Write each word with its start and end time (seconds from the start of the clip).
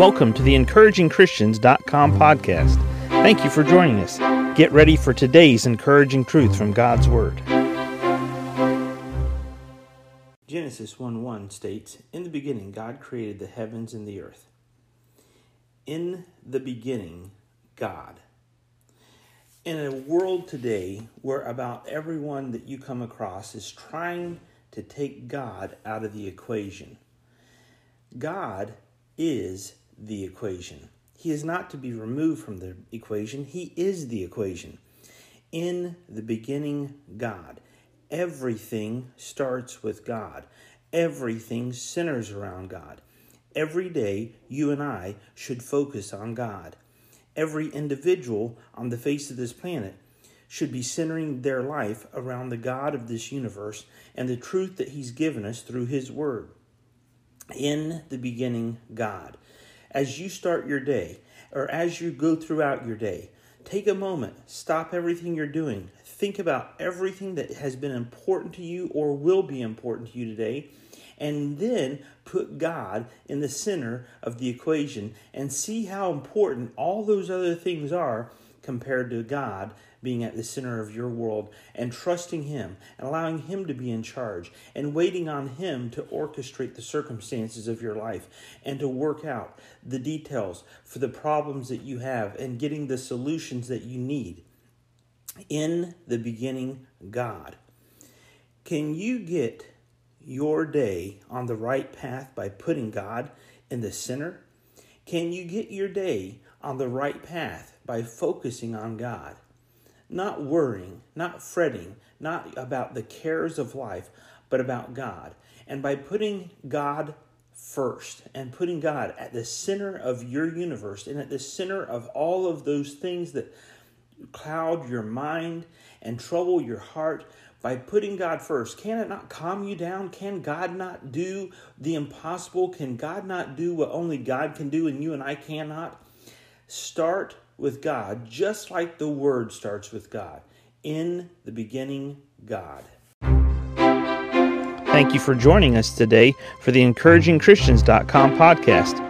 Welcome 0.00 0.32
to 0.32 0.42
the 0.42 0.54
encouragingchristians.com 0.54 2.18
podcast. 2.18 2.76
Thank 3.08 3.44
you 3.44 3.50
for 3.50 3.62
joining 3.62 3.98
us. 3.98 4.16
Get 4.56 4.72
ready 4.72 4.96
for 4.96 5.12
today's 5.12 5.66
encouraging 5.66 6.24
truth 6.24 6.56
from 6.56 6.72
God's 6.72 7.06
Word. 7.06 7.42
Genesis 10.46 10.98
1 10.98 11.22
1 11.22 11.50
states, 11.50 11.98
In 12.14 12.22
the 12.22 12.30
beginning, 12.30 12.72
God 12.72 12.98
created 12.98 13.40
the 13.40 13.46
heavens 13.46 13.92
and 13.92 14.08
the 14.08 14.22
earth. 14.22 14.46
In 15.84 16.24
the 16.46 16.60
beginning, 16.60 17.32
God. 17.76 18.20
In 19.66 19.78
a 19.78 19.90
world 19.90 20.48
today 20.48 21.08
where 21.20 21.42
about 21.42 21.86
everyone 21.86 22.52
that 22.52 22.66
you 22.66 22.78
come 22.78 23.02
across 23.02 23.54
is 23.54 23.70
trying 23.70 24.40
to 24.70 24.82
take 24.82 25.28
God 25.28 25.76
out 25.84 26.04
of 26.06 26.14
the 26.14 26.26
equation, 26.26 26.96
God 28.16 28.72
is 29.18 29.74
the 30.00 30.24
equation. 30.24 30.88
He 31.16 31.30
is 31.30 31.44
not 31.44 31.68
to 31.70 31.76
be 31.76 31.92
removed 31.92 32.42
from 32.42 32.58
the 32.58 32.76
equation, 32.90 33.44
He 33.44 33.74
is 33.76 34.08
the 34.08 34.24
equation. 34.24 34.78
In 35.52 35.96
the 36.08 36.22
beginning, 36.22 36.94
God. 37.16 37.60
Everything 38.10 39.12
starts 39.16 39.82
with 39.82 40.04
God, 40.04 40.44
everything 40.92 41.72
centers 41.72 42.32
around 42.32 42.70
God. 42.70 43.02
Every 43.54 43.88
day, 43.88 44.32
you 44.48 44.70
and 44.70 44.82
I 44.82 45.16
should 45.34 45.62
focus 45.62 46.12
on 46.12 46.34
God. 46.34 46.76
Every 47.36 47.68
individual 47.68 48.58
on 48.74 48.88
the 48.88 48.96
face 48.96 49.30
of 49.30 49.36
this 49.36 49.52
planet 49.52 49.94
should 50.48 50.72
be 50.72 50.82
centering 50.82 51.42
their 51.42 51.62
life 51.62 52.06
around 52.14 52.48
the 52.48 52.56
God 52.56 52.94
of 52.94 53.06
this 53.06 53.30
universe 53.30 53.84
and 54.16 54.28
the 54.28 54.36
truth 54.36 54.76
that 54.78 54.88
He's 54.88 55.12
given 55.12 55.44
us 55.44 55.62
through 55.62 55.86
His 55.86 56.10
Word. 56.10 56.50
In 57.54 58.02
the 58.08 58.18
beginning, 58.18 58.78
God 58.94 59.36
as 59.90 60.18
you 60.18 60.28
start 60.28 60.66
your 60.66 60.80
day 60.80 61.18
or 61.52 61.70
as 61.70 62.00
you 62.00 62.10
go 62.10 62.36
throughout 62.36 62.86
your 62.86 62.96
day, 62.96 63.30
take 63.64 63.86
a 63.86 63.94
moment, 63.94 64.34
stop 64.46 64.94
everything 64.94 65.34
you're 65.34 65.46
doing, 65.46 65.90
think 66.04 66.38
about 66.38 66.74
everything 66.78 67.34
that 67.34 67.52
has 67.54 67.76
been 67.76 67.92
important 67.92 68.54
to 68.54 68.62
you 68.62 68.90
or 68.94 69.16
will 69.16 69.42
be 69.42 69.60
important 69.60 70.12
to 70.12 70.18
you 70.18 70.26
today, 70.26 70.68
and 71.18 71.58
then 71.58 71.98
put 72.24 72.58
God 72.58 73.06
in 73.26 73.40
the 73.40 73.48
center 73.48 74.06
of 74.22 74.38
the 74.38 74.48
equation 74.48 75.14
and 75.34 75.52
see 75.52 75.84
how 75.84 76.12
important 76.12 76.72
all 76.76 77.04
those 77.04 77.30
other 77.30 77.54
things 77.54 77.92
are 77.92 78.30
compared 78.62 79.10
to 79.10 79.22
God 79.22 79.74
being 80.02 80.24
at 80.24 80.36
the 80.36 80.44
center 80.44 80.80
of 80.80 80.94
your 80.94 81.08
world 81.08 81.50
and 81.74 81.92
trusting 81.92 82.44
Him 82.44 82.76
and 82.98 83.06
allowing 83.08 83.40
Him 83.40 83.66
to 83.66 83.74
be 83.74 83.90
in 83.90 84.02
charge 84.02 84.52
and 84.74 84.94
waiting 84.94 85.28
on 85.28 85.48
Him 85.48 85.90
to 85.90 86.02
orchestrate 86.04 86.74
the 86.74 86.82
circumstances 86.82 87.68
of 87.68 87.82
your 87.82 87.94
life 87.94 88.28
and 88.64 88.78
to 88.80 88.88
work 88.88 89.24
out 89.24 89.58
the 89.84 89.98
details 89.98 90.64
for 90.84 90.98
the 90.98 91.08
problems 91.08 91.68
that 91.68 91.82
you 91.82 91.98
have 91.98 92.34
and 92.36 92.58
getting 92.58 92.86
the 92.86 92.98
solutions 92.98 93.68
that 93.68 93.82
you 93.82 93.98
need. 93.98 94.42
In 95.48 95.94
the 96.06 96.18
beginning, 96.18 96.86
God. 97.10 97.56
Can 98.64 98.94
you 98.94 99.18
get 99.18 99.66
your 100.20 100.66
day 100.66 101.20
on 101.30 101.46
the 101.46 101.56
right 101.56 101.92
path 101.92 102.30
by 102.34 102.48
putting 102.48 102.90
God 102.90 103.30
in 103.70 103.80
the 103.80 103.92
center? 103.92 104.40
Can 105.06 105.32
you 105.32 105.44
get 105.44 105.70
your 105.70 105.88
day 105.88 106.40
on 106.62 106.78
the 106.78 106.88
right 106.88 107.22
path 107.22 107.76
by 107.84 108.02
focusing 108.02 108.74
on 108.74 108.96
God? 108.96 109.36
not 110.10 110.42
worrying, 110.42 111.00
not 111.14 111.42
fretting, 111.42 111.96
not 112.18 112.52
about 112.58 112.94
the 112.94 113.02
cares 113.02 113.58
of 113.58 113.74
life, 113.74 114.10
but 114.48 114.60
about 114.60 114.92
God. 114.92 115.34
And 115.66 115.82
by 115.82 115.94
putting 115.94 116.50
God 116.66 117.14
first 117.54 118.22
and 118.34 118.52
putting 118.52 118.80
God 118.80 119.14
at 119.16 119.32
the 119.32 119.44
center 119.44 119.94
of 119.94 120.24
your 120.24 120.52
universe 120.54 121.06
and 121.06 121.20
at 121.20 121.30
the 121.30 121.38
center 121.38 121.82
of 121.82 122.08
all 122.08 122.48
of 122.48 122.64
those 122.64 122.94
things 122.94 123.32
that 123.32 123.54
cloud 124.32 124.88
your 124.88 125.02
mind 125.02 125.66
and 126.02 126.18
trouble 126.18 126.60
your 126.60 126.78
heart, 126.78 127.24
by 127.62 127.76
putting 127.76 128.16
God 128.16 128.40
first, 128.40 128.78
can 128.78 128.98
it 128.98 129.08
not 129.08 129.28
calm 129.28 129.64
you 129.64 129.76
down? 129.76 130.08
Can 130.08 130.40
God 130.40 130.74
not 130.74 131.12
do 131.12 131.50
the 131.78 131.94
impossible? 131.94 132.70
Can 132.70 132.96
God 132.96 133.26
not 133.26 133.54
do 133.54 133.74
what 133.74 133.90
only 133.90 134.16
God 134.16 134.54
can 134.54 134.70
do 134.70 134.88
and 134.88 135.02
you 135.02 135.12
and 135.12 135.22
I 135.22 135.34
cannot? 135.34 136.02
Start 136.68 137.36
with 137.58 137.82
God, 137.82 138.28
just 138.28 138.70
like 138.70 138.96
the 138.98 139.08
Word 139.08 139.52
starts 139.52 139.92
with 139.92 140.10
God. 140.10 140.40
In 140.82 141.28
the 141.44 141.52
beginning, 141.52 142.22
God. 142.46 142.84
Thank 144.86 145.12
you 145.12 145.20
for 145.20 145.34
joining 145.34 145.76
us 145.76 145.94
today 145.94 146.34
for 146.60 146.72
the 146.72 146.80
encouragingchristians.com 146.80 148.36
podcast. 148.36 149.09